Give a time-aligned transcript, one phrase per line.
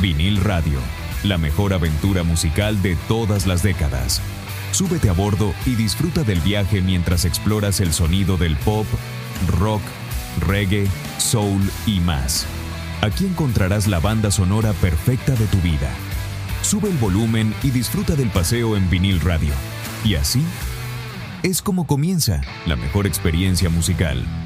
[0.00, 0.78] Vinil Radio,
[1.22, 4.20] la mejor aventura musical de todas las décadas.
[4.72, 8.86] Súbete a bordo y disfruta del viaje mientras exploras el sonido del pop,
[9.58, 9.80] rock,
[10.46, 10.86] reggae,
[11.18, 12.46] soul y más.
[13.00, 15.90] Aquí encontrarás la banda sonora perfecta de tu vida.
[16.62, 19.52] Sube el volumen y disfruta del paseo en vinil radio.
[20.04, 20.42] Y así
[21.42, 24.45] es como comienza la mejor experiencia musical.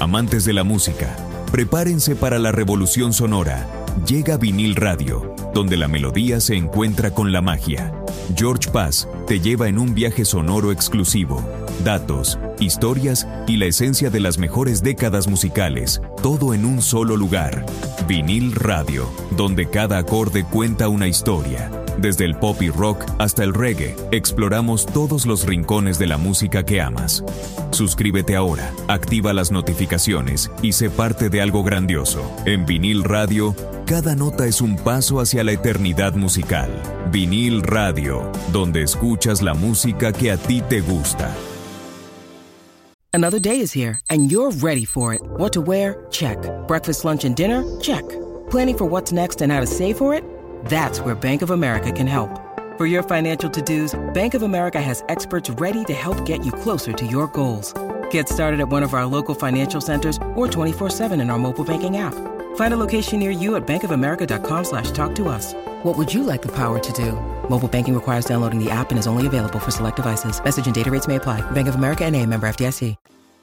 [0.00, 1.16] Amantes de la música,
[1.50, 3.66] prepárense para la revolución sonora.
[4.06, 7.92] Llega vinil radio, donde la melodía se encuentra con la magia.
[8.36, 11.42] George Paz te lleva en un viaje sonoro exclusivo.
[11.82, 17.66] Datos, historias y la esencia de las mejores décadas musicales, todo en un solo lugar.
[18.06, 21.72] Vinil Radio, donde cada acorde cuenta una historia.
[21.98, 26.64] Desde el pop y rock hasta el reggae, exploramos todos los rincones de la música
[26.64, 27.24] que amas.
[27.72, 32.22] Suscríbete ahora, activa las notificaciones y sé parte de algo grandioso.
[32.46, 36.70] En vinil radio, cada nota es un paso hacia la eternidad musical.
[37.10, 41.34] Vinil radio, donde escuchas la música que a ti te gusta.
[43.12, 45.20] Another day is here and you're ready for it.
[45.36, 46.06] What to wear?
[46.10, 46.38] Check.
[46.68, 47.64] Breakfast, lunch and dinner?
[47.80, 48.04] Check.
[48.50, 50.22] Planning for what's next and how to save for it?
[50.68, 52.30] That's where Bank of America can help.
[52.76, 56.92] For your financial to-dos, Bank of America has experts ready to help get you closer
[56.92, 57.74] to your goals.
[58.10, 61.96] Get started at one of our local financial centers or 24-7 in our mobile banking
[61.96, 62.14] app.
[62.54, 65.54] Find a location near you at bankofamerica.com slash talk to us.
[65.82, 67.12] What would you like the power to do?
[67.48, 70.42] Mobile banking requires downloading the app and is only available for select devices.
[70.44, 71.40] Message and data rates may apply.
[71.52, 72.96] Bank of America and a member FDIC.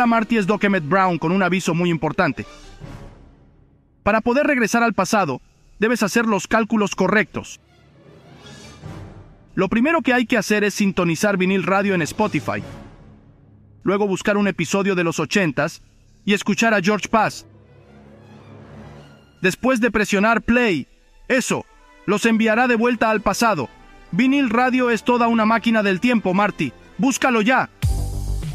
[0.00, 2.46] Hola Marty, es Doc Emmett Brown con un aviso muy importante.
[4.02, 5.42] Para poder regresar al pasado,
[5.78, 7.60] debes hacer los cálculos correctos.
[9.54, 12.62] Lo primero que hay que hacer es sintonizar vinil radio en Spotify.
[13.82, 15.82] Luego buscar un episodio de los 80s
[16.24, 17.44] y escuchar a George Paz.
[19.42, 20.88] Después de presionar play,
[21.28, 21.66] eso,
[22.06, 23.68] los enviará de vuelta al pasado.
[24.12, 26.72] Vinil radio es toda una máquina del tiempo, Marty.
[26.96, 27.68] Búscalo ya.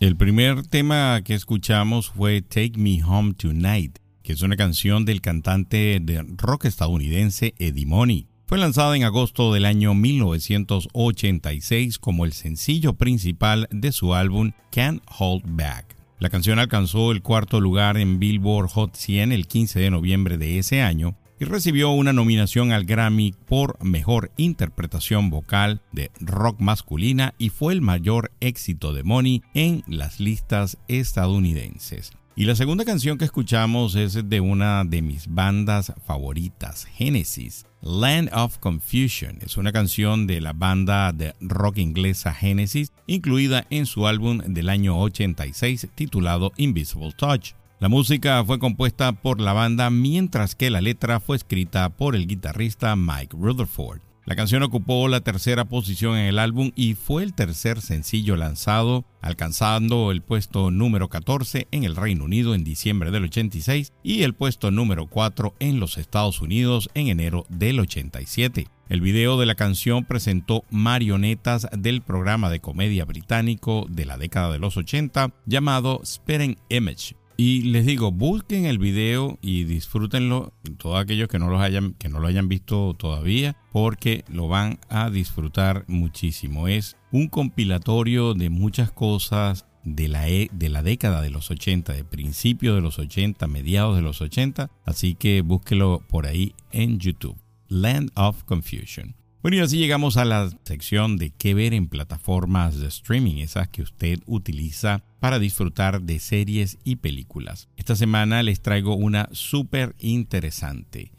[0.00, 5.20] El primer tema que escuchamos fue Take Me Home Tonight, que es una canción del
[5.20, 8.26] cantante de rock estadounidense Eddie Money.
[8.46, 15.02] Fue lanzada en agosto del año 1986 como el sencillo principal de su álbum Can't
[15.18, 15.94] Hold Back.
[16.18, 20.58] La canción alcanzó el cuarto lugar en Billboard Hot 100 el 15 de noviembre de
[20.58, 27.34] ese año y recibió una nominación al Grammy por Mejor Interpretación Vocal de Rock Masculina
[27.38, 32.12] y fue el mayor éxito de Money en las listas estadounidenses.
[32.36, 37.66] Y la segunda canción que escuchamos es de una de mis bandas favoritas, Genesis.
[37.82, 43.86] Land of Confusion es una canción de la banda de rock inglesa Genesis, incluida en
[43.86, 47.54] su álbum del año 86 titulado Invisible Touch.
[47.80, 52.26] La música fue compuesta por la banda mientras que la letra fue escrita por el
[52.26, 54.02] guitarrista Mike Rutherford.
[54.26, 59.06] La canción ocupó la tercera posición en el álbum y fue el tercer sencillo lanzado,
[59.22, 64.34] alcanzando el puesto número 14 en el Reino Unido en diciembre del 86 y el
[64.34, 68.68] puesto número 4 en los Estados Unidos en enero del 87.
[68.90, 74.52] El video de la canción presentó marionetas del programa de comedia británico de la década
[74.52, 81.00] de los 80 llamado Spitting Image, y les digo, busquen el video y disfrútenlo, todos
[81.00, 85.08] aquellos que no, los hayan, que no lo hayan visto todavía, porque lo van a
[85.08, 86.68] disfrutar muchísimo.
[86.68, 91.94] Es un compilatorio de muchas cosas de la, e, de la década de los 80,
[91.94, 96.98] de principios de los 80, mediados de los 80, así que búsquelo por ahí en
[96.98, 97.38] YouTube.
[97.68, 99.19] Land of Confusion.
[99.42, 103.68] Bueno, y así llegamos a la sección de qué ver en plataformas de streaming, esas
[103.68, 107.70] que usted utiliza para disfrutar de series y películas.
[107.78, 111.12] Esta semana les traigo una súper interesante.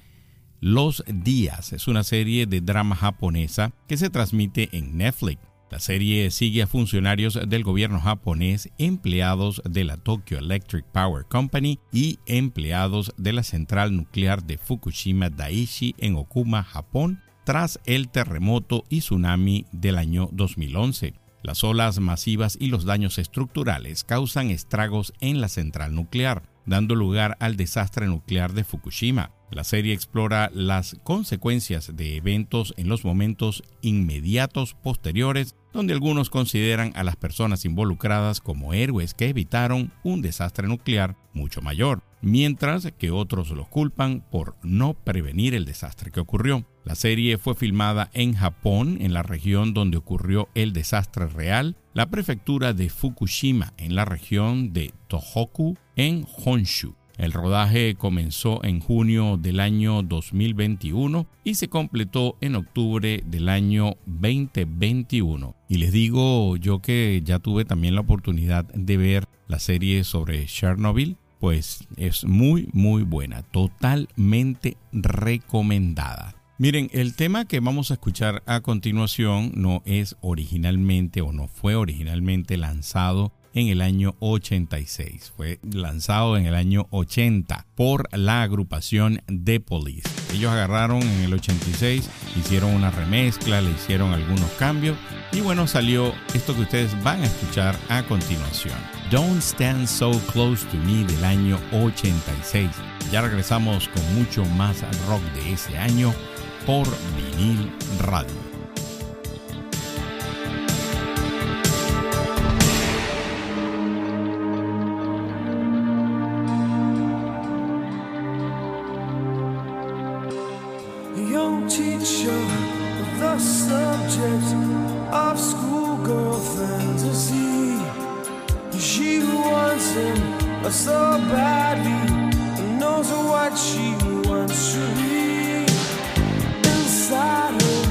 [0.60, 5.41] Los Días es una serie de drama japonesa que se transmite en Netflix.
[5.71, 11.79] La serie sigue a funcionarios del gobierno japonés, empleados de la Tokyo Electric Power Company
[11.91, 18.84] y empleados de la central nuclear de Fukushima Daiichi en Okuma, Japón, tras el terremoto
[18.89, 21.13] y tsunami del año 2011.
[21.43, 27.36] Las olas masivas y los daños estructurales causan estragos en la central nuclear, dando lugar
[27.39, 29.32] al desastre nuclear de Fukushima.
[29.49, 36.93] La serie explora las consecuencias de eventos en los momentos inmediatos posteriores, donde algunos consideran
[36.95, 43.12] a las personas involucradas como héroes que evitaron un desastre nuclear mucho mayor mientras que
[43.12, 46.65] otros los culpan por no prevenir el desastre que ocurrió.
[46.84, 52.10] La serie fue filmada en Japón, en la región donde ocurrió el desastre real, la
[52.10, 56.95] prefectura de Fukushima, en la región de Tohoku, en Honshu.
[57.17, 63.97] El rodaje comenzó en junio del año 2021 y se completó en octubre del año
[64.07, 65.55] 2021.
[65.69, 70.47] Y les digo yo que ya tuve también la oportunidad de ver la serie sobre
[70.47, 76.36] Chernobyl pues es muy, muy buena, totalmente recomendada.
[76.60, 81.73] Miren, el tema que vamos a escuchar a continuación no es originalmente o no fue
[81.73, 85.34] originalmente lanzado en el año 86.
[85.36, 90.10] Fue lanzado en el año 80 por la agrupación The Police.
[90.34, 92.10] Ellos agarraron en el 86,
[92.40, 94.98] hicieron una remezcla, le hicieron algunos cambios
[95.32, 98.76] y bueno, salió esto que ustedes van a escuchar a continuación.
[99.10, 102.70] Don't Stand So Close to Me del año 86.
[103.12, 106.14] Ya regresamos con mucho más rock de ese año
[106.66, 108.40] por vinil radio.
[129.02, 131.92] she wants him so badly
[132.62, 133.96] and knows what she
[134.30, 135.64] wants to be
[136.70, 137.90] inside her.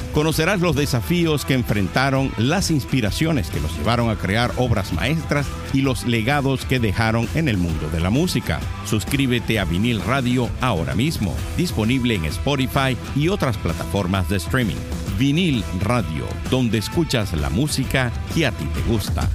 [0.13, 5.81] Conocerás los desafíos que enfrentaron, las inspiraciones que los llevaron a crear obras maestras y
[5.81, 8.59] los legados que dejaron en el mundo de la música.
[8.85, 14.75] Suscríbete a Vinil Radio ahora mismo, disponible en Spotify y otras plataformas de streaming.
[15.17, 19.29] Vinil Radio, donde escuchas la música que a ti te gusta.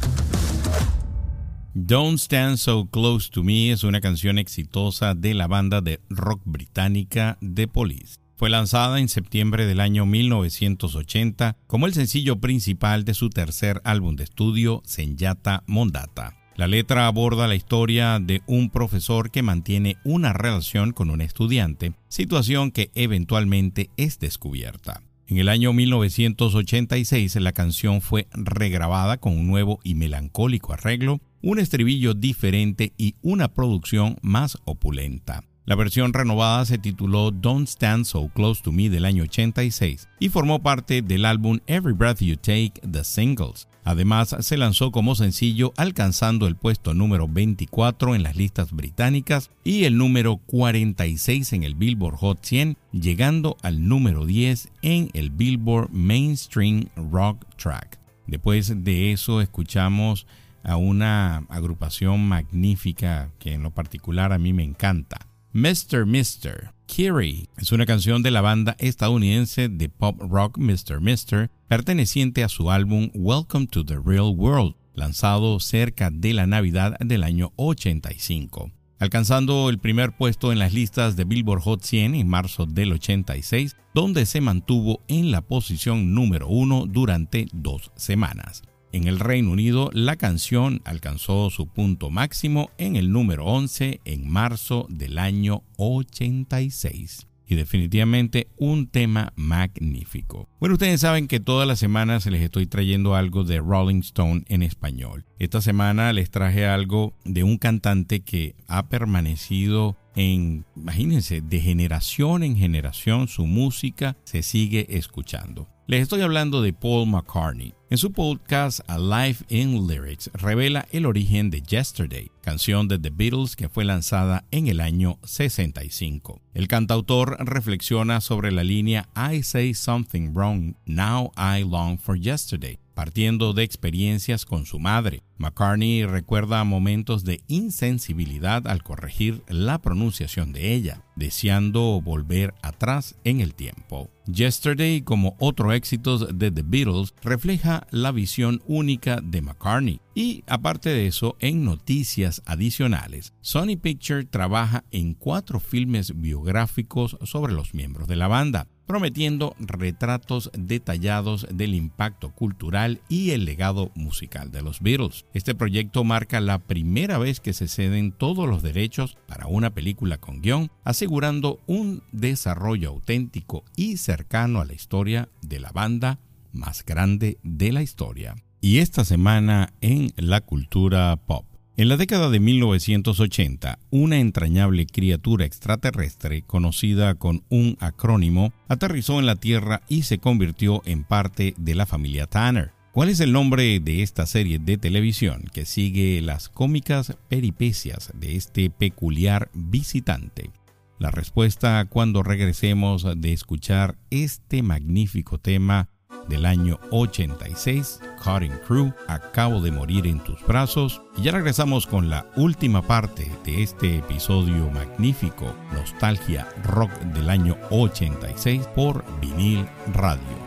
[1.73, 6.43] Don't Stand So Close to Me es una canción exitosa de la banda de rock
[6.45, 8.26] británica The Police.
[8.37, 14.15] Fue lanzada en septiembre del año 1980 como el sencillo principal de su tercer álbum
[14.15, 16.37] de estudio, Senyata Mondata.
[16.55, 21.95] La letra aborda la historia de un profesor que mantiene una relación con un estudiante,
[22.09, 25.01] situación que eventualmente es descubierta.
[25.29, 31.59] En el año 1986 la canción fue regrabada con un nuevo y melancólico arreglo, un
[31.59, 35.43] estribillo diferente y una producción más opulenta.
[35.67, 40.29] La versión renovada se tituló Don't Stand So Close to Me del año 86 y
[40.29, 43.67] formó parte del álbum Every Breath You Take, The Singles.
[43.83, 49.85] Además, se lanzó como sencillo alcanzando el puesto número 24 en las listas británicas y
[49.87, 55.91] el número 46 en el Billboard Hot 100, llegando al número 10 en el Billboard
[55.91, 57.99] Mainstream Rock Track.
[58.29, 60.29] Después de eso escuchamos
[60.63, 65.27] a una agrupación magnífica que en lo particular a mí me encanta.
[65.57, 66.05] Mr.
[66.05, 66.75] Mr.
[66.85, 71.01] Kiri es una canción de la banda estadounidense de pop rock Mr.
[71.01, 71.51] Mr.
[71.67, 77.23] perteneciente a su álbum Welcome to the Real World, lanzado cerca de la Navidad del
[77.23, 78.71] año 85.
[78.99, 83.77] Alcanzando el primer puesto en las listas de Billboard Hot 100 en marzo del 86,
[83.95, 88.63] donde se mantuvo en la posición número uno durante dos semanas.
[88.97, 94.27] En el Reino Unido, la canción alcanzó su punto máximo en el número 11 en
[94.27, 100.49] marzo del año 86 y definitivamente un tema magnífico.
[100.61, 104.63] Bueno, ustedes saben que todas las semanas les estoy trayendo algo de Rolling Stone en
[104.63, 105.27] español.
[105.39, 112.43] Esta semana les traje algo de un cantante que ha permanecido en, imagínense, de generación
[112.43, 115.69] en generación su música se sigue escuchando.
[115.89, 117.73] Les estoy hablando de Paul McCartney.
[117.91, 123.11] En su podcast A Life in Lyrics revela el origen de Yesterday, canción de The
[123.11, 126.41] Beatles que fue lanzada en el año 65.
[126.55, 132.81] El cantautor reflexiona sobre la línea I say something wrong, now I long for yesterday,
[132.97, 135.23] partiendo de experiencias con su madre.
[135.37, 143.43] McCartney recuerda momentos de insensibilidad al corregir la pronunciación de ella, deseando volver atrás en
[143.43, 144.09] el tiempo.
[144.25, 150.01] Yesterday, como otro éxito de The Beatles, refleja la visión única de McCartney.
[150.15, 157.53] Y aparte de eso, en noticias adicionales, Sony Picture trabaja en cuatro filmes biográficos sobre
[157.53, 164.51] los miembros de la banda prometiendo retratos detallados del impacto cultural y el legado musical
[164.51, 165.25] de los Beatles.
[165.35, 170.19] Este proyecto marca la primera vez que se ceden todos los derechos para una película
[170.19, 176.19] con guion, asegurando un desarrollo auténtico y cercano a la historia de la banda
[176.53, 178.35] más grande de la historia.
[178.61, 181.56] Y esta semana en la cultura pop.
[181.79, 189.27] En la década de 1980, una entrañable criatura extraterrestre conocida con un acrónimo aterrizó en
[189.27, 192.73] la Tierra y se convirtió en parte de la familia Tanner.
[192.93, 198.37] ¿Cuál es el nombre de esta serie de televisión que sigue las cómicas peripecias de
[198.37, 200.51] este peculiar visitante?
[200.99, 205.91] La respuesta cuando regresemos de escuchar este magnífico tema
[206.29, 211.01] del año 86, Cutting Crew, Acabo de morir en tus brazos.
[211.17, 217.57] Y ya regresamos con la última parte de este episodio magnífico, Nostalgia Rock del año
[217.71, 220.47] 86 por Vinil Radio.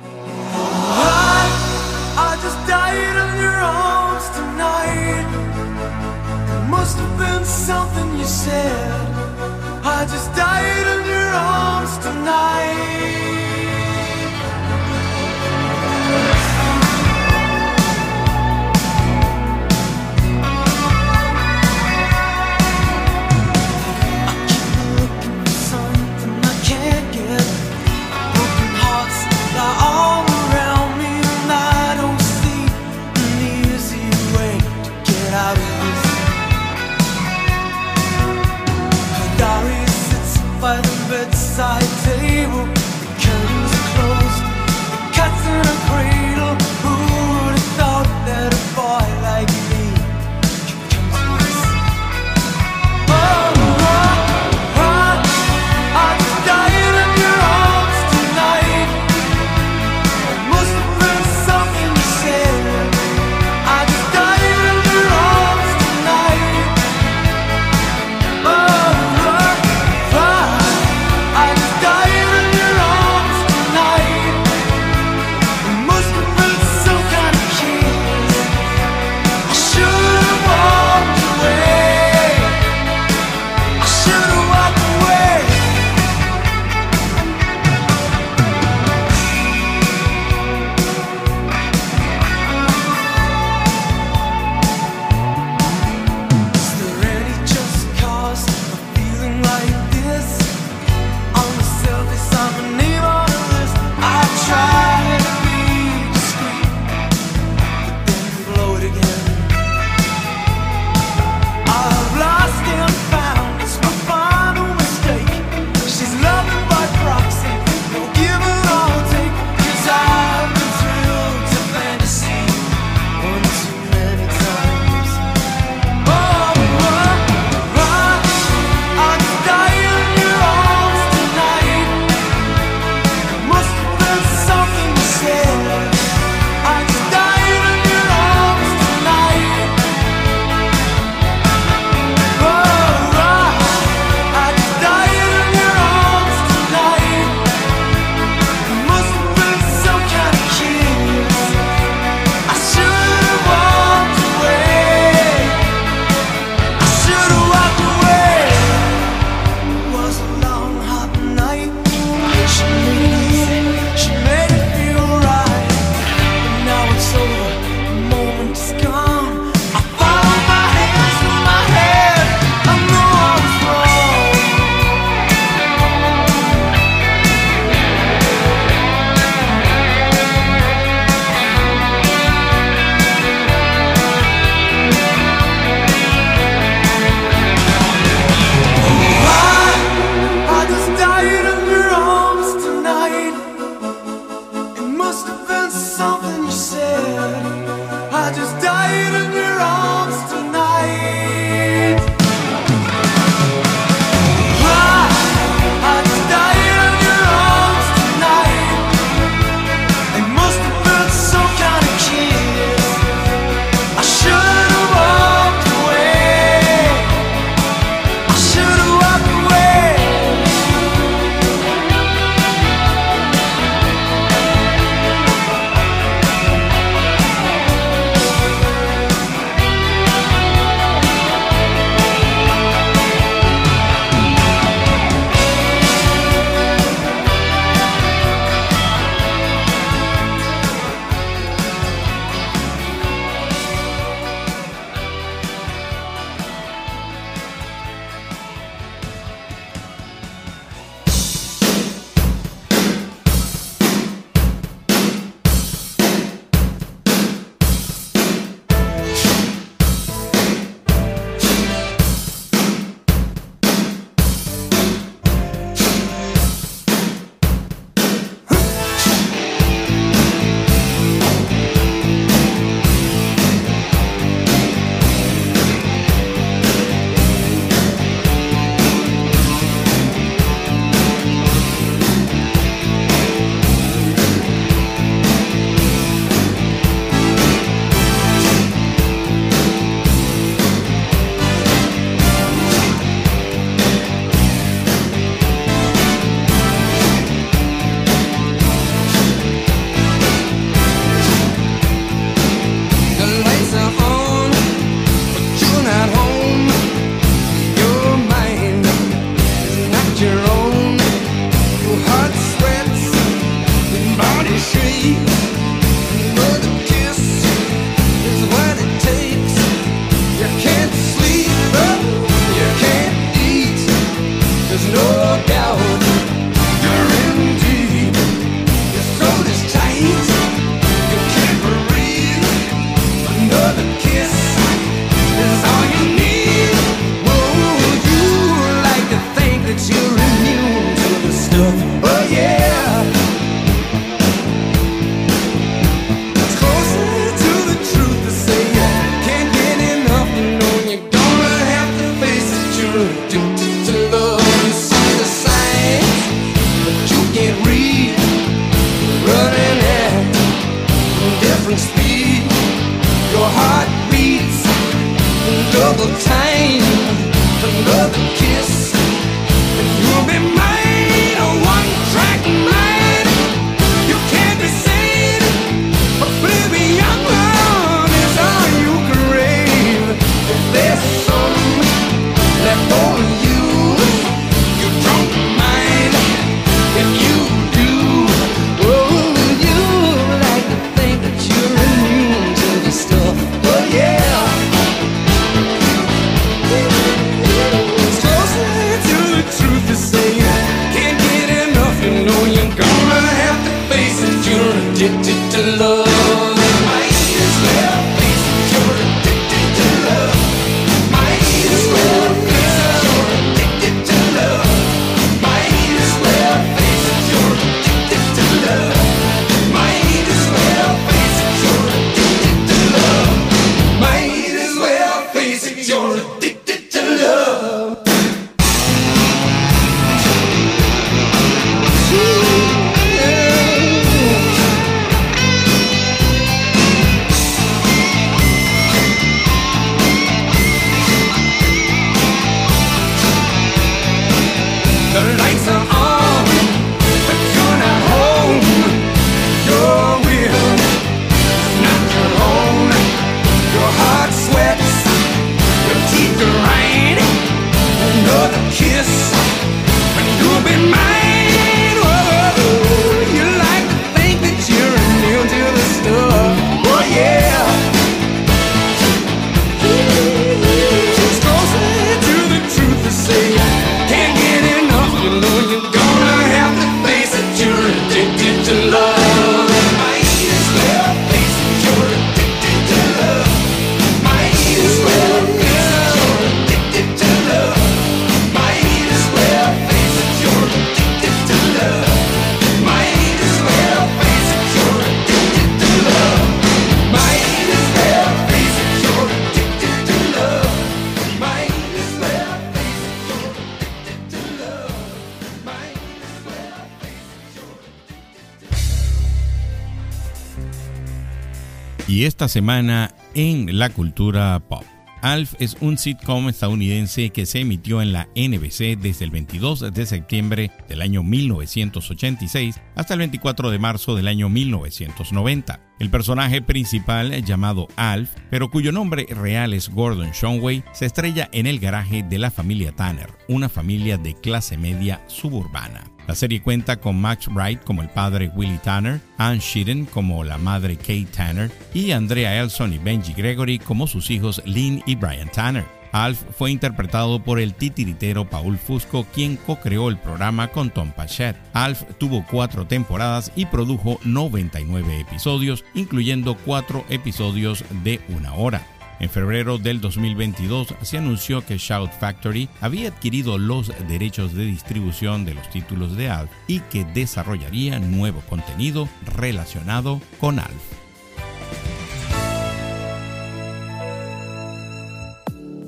[512.39, 514.85] Esta semana en la cultura pop.
[515.21, 520.05] Alf es un sitcom estadounidense que se emitió en la NBC desde el 22 de
[520.05, 525.81] septiembre del año 1986 hasta el 24 de marzo del año 1990.
[525.99, 531.67] El personaje principal, llamado Alf, pero cuyo nombre real es Gordon Shumway, se estrella en
[531.67, 536.05] el garaje de la familia Tanner, una familia de clase media suburbana.
[536.29, 540.59] La serie cuenta con Max Wright como el padre Willie Tanner, Ann Sheeran como la
[540.59, 545.49] madre Kate Tanner y Andrea Elson y Benji Gregory como sus hijos Lynn y Brian
[545.51, 545.85] Tanner.
[546.11, 551.57] Alf fue interpretado por el titiritero Paul Fusco, quien co-creó el programa con Tom Pachette.
[551.73, 558.85] Alf tuvo cuatro temporadas y produjo 99 episodios, incluyendo cuatro episodios de una hora.
[559.19, 565.43] En febrero del 2022 se anunció que Shout Factory había adquirido los derechos de distribución
[565.43, 570.99] de los títulos de Alf y que desarrollaría nuevo contenido relacionado con Alf.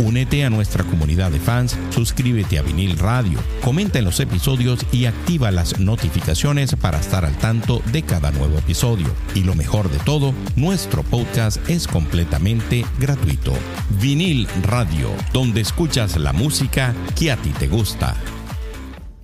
[0.00, 5.04] Únete a nuestra comunidad de fans, suscríbete a Vinil Radio, comenta en los episodios y
[5.04, 9.06] activa las notificaciones para estar al tanto de cada nuevo episodio.
[9.36, 13.52] Y lo mejor de todo, nuestro podcast es completamente gratuito.
[14.00, 18.16] Vinil Radio, donde escuchas la música que a ti te gusta.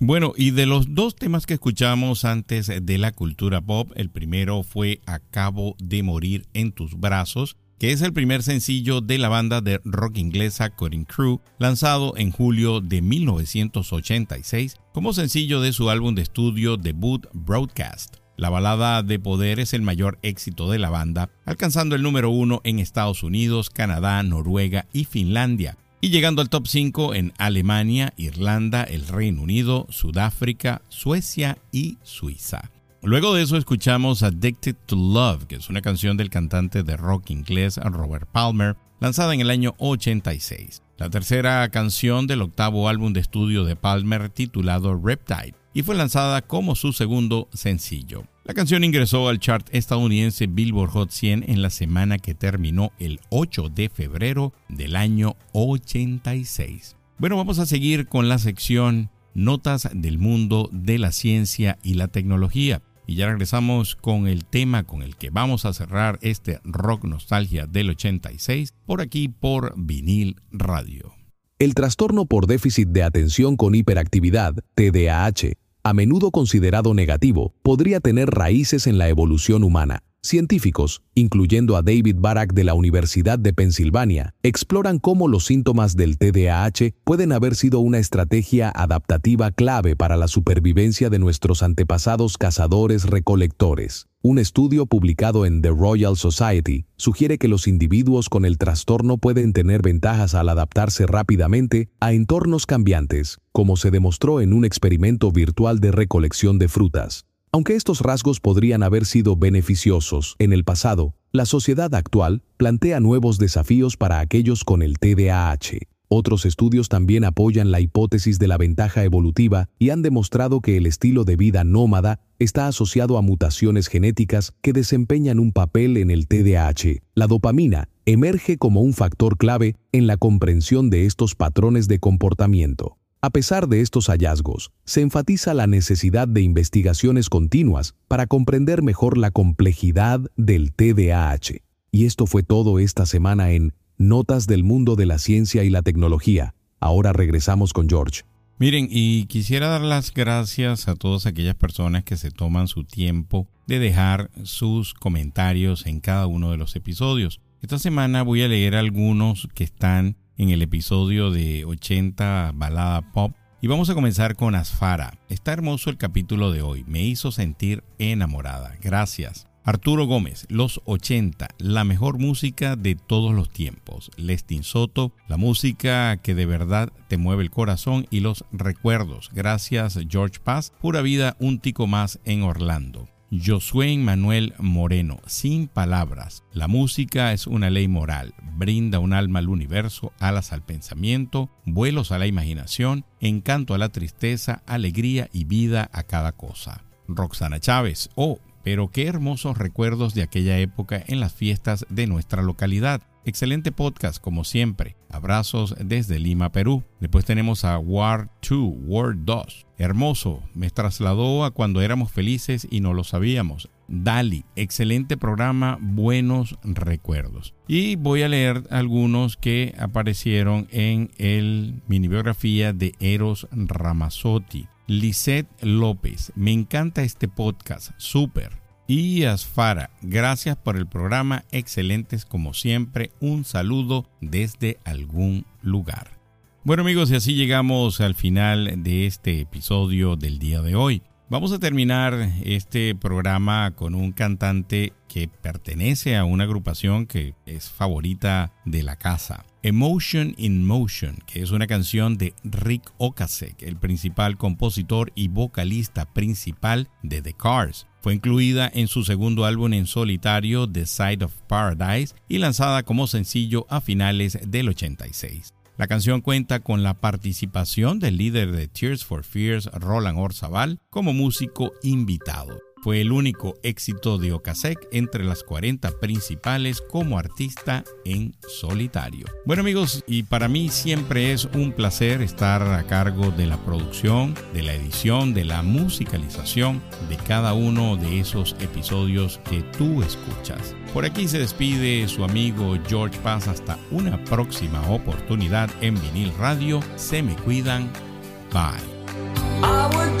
[0.03, 4.63] Bueno, y de los dos temas que escuchamos antes de la cultura pop, el primero
[4.63, 9.59] fue Acabo de morir en tus brazos, que es el primer sencillo de la banda
[9.59, 16.13] de rock inglesa Cutting Crew, lanzado en julio de 1986 como sencillo de su álbum
[16.13, 18.17] de estudio debut Broadcast.
[18.37, 22.61] La balada de poder es el mayor éxito de la banda, alcanzando el número uno
[22.65, 25.75] en Estados Unidos, Canadá, Noruega y Finlandia.
[26.01, 32.69] Y llegando al top 5 en Alemania, Irlanda, el Reino Unido, Sudáfrica, Suecia y Suiza.
[33.03, 37.31] Luego de eso escuchamos Addicted to Love, que es una canción del cantante de rock
[37.31, 40.83] inglés Robert Palmer, lanzada en el año 86.
[40.97, 46.43] La tercera canción del octavo álbum de estudio de Palmer titulado Reptile y fue lanzada
[46.43, 48.25] como su segundo sencillo.
[48.43, 53.19] La canción ingresó al chart estadounidense Billboard Hot 100 en la semana que terminó el
[53.31, 56.97] 8 de febrero del año 86.
[57.17, 62.09] Bueno, vamos a seguir con la sección Notas del mundo de la ciencia y la
[62.09, 62.81] tecnología.
[63.11, 67.67] Y ya regresamos con el tema con el que vamos a cerrar este rock nostalgia
[67.67, 71.13] del 86 por aquí por vinil radio.
[71.59, 78.29] El trastorno por déficit de atención con hiperactividad, TDAH, a menudo considerado negativo, podría tener
[78.29, 80.03] raíces en la evolución humana.
[80.23, 86.19] Científicos, incluyendo a David Barak de la Universidad de Pensilvania, exploran cómo los síntomas del
[86.19, 94.05] TDAH pueden haber sido una estrategia adaptativa clave para la supervivencia de nuestros antepasados cazadores-recolectores.
[94.21, 99.53] Un estudio publicado en The Royal Society sugiere que los individuos con el trastorno pueden
[99.53, 105.79] tener ventajas al adaptarse rápidamente a entornos cambiantes, como se demostró en un experimento virtual
[105.79, 107.25] de recolección de frutas.
[107.53, 113.39] Aunque estos rasgos podrían haber sido beneficiosos en el pasado, la sociedad actual plantea nuevos
[113.39, 115.79] desafíos para aquellos con el TDAH.
[116.07, 120.85] Otros estudios también apoyan la hipótesis de la ventaja evolutiva y han demostrado que el
[120.85, 126.27] estilo de vida nómada está asociado a mutaciones genéticas que desempeñan un papel en el
[126.27, 127.01] TDAH.
[127.15, 132.97] La dopamina emerge como un factor clave en la comprensión de estos patrones de comportamiento.
[133.23, 139.15] A pesar de estos hallazgos, se enfatiza la necesidad de investigaciones continuas para comprender mejor
[139.15, 141.61] la complejidad del TDAH.
[141.91, 145.83] Y esto fue todo esta semana en Notas del Mundo de la Ciencia y la
[145.83, 146.55] Tecnología.
[146.79, 148.23] Ahora regresamos con George.
[148.57, 153.47] Miren, y quisiera dar las gracias a todas aquellas personas que se toman su tiempo
[153.67, 157.39] de dejar sus comentarios en cada uno de los episodios.
[157.61, 163.35] Esta semana voy a leer algunos que están en el episodio de 80 Balada Pop.
[163.61, 165.19] Y vamos a comenzar con Asfara.
[165.29, 166.83] Está hermoso el capítulo de hoy.
[166.87, 168.75] Me hizo sentir enamorada.
[168.81, 169.47] Gracias.
[169.63, 174.09] Arturo Gómez, Los 80, la mejor música de todos los tiempos.
[174.17, 179.29] Lestin Soto, la música que de verdad te mueve el corazón y los recuerdos.
[179.31, 183.07] Gracias George Paz, pura vida un tico más en Orlando.
[183.33, 186.43] Josué Manuel Moreno, sin palabras.
[186.51, 192.11] La música es una ley moral, brinda un alma al universo, alas al pensamiento, vuelos
[192.11, 196.83] a la imaginación, encanto a la tristeza, alegría y vida a cada cosa.
[197.07, 202.41] Roxana Chávez, oh, pero qué hermosos recuerdos de aquella época en las fiestas de nuestra
[202.41, 203.01] localidad.
[203.23, 204.95] Excelente podcast como siempre.
[205.09, 206.83] Abrazos desde Lima, Perú.
[206.99, 209.67] Después tenemos a War 2, War 2.
[209.77, 213.69] Hermoso, me trasladó a cuando éramos felices y no lo sabíamos.
[213.87, 217.53] Dali, excelente programa, buenos recuerdos.
[217.67, 224.67] Y voy a leer algunos que aparecieron en el mini biografía de Eros Ramazzotti.
[224.87, 228.60] Lisette López, me encanta este podcast, súper.
[228.93, 236.19] Y Asfara, gracias por el programa, excelentes como siempre, un saludo desde algún lugar.
[236.65, 241.03] Bueno amigos, y así llegamos al final de este episodio del día de hoy.
[241.29, 247.69] Vamos a terminar este programa con un cantante que pertenece a una agrupación que es
[247.69, 249.45] favorita de la casa.
[249.63, 256.03] Emotion in Motion, que es una canción de Rick Ocasek, el principal compositor y vocalista
[256.11, 257.87] principal de The Cars.
[258.01, 263.07] Fue incluida en su segundo álbum en solitario, The Side of Paradise, y lanzada como
[263.07, 265.53] sencillo a finales del 86.
[265.77, 271.13] La canción cuenta con la participación del líder de Tears for Fears, Roland Orzabal, como
[271.13, 272.70] músico invitado.
[272.81, 279.27] Fue el único éxito de Ocasek entre las 40 principales como artista en solitario.
[279.45, 284.33] Bueno amigos, y para mí siempre es un placer estar a cargo de la producción,
[284.53, 290.75] de la edición, de la musicalización de cada uno de esos episodios que tú escuchas.
[290.93, 296.79] Por aquí se despide su amigo George Paz hasta una próxima oportunidad en vinil radio.
[296.95, 297.89] Se me cuidan.
[298.51, 300.20] Bye.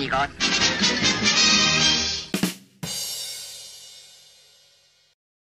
[0.00, 0.49] 你个。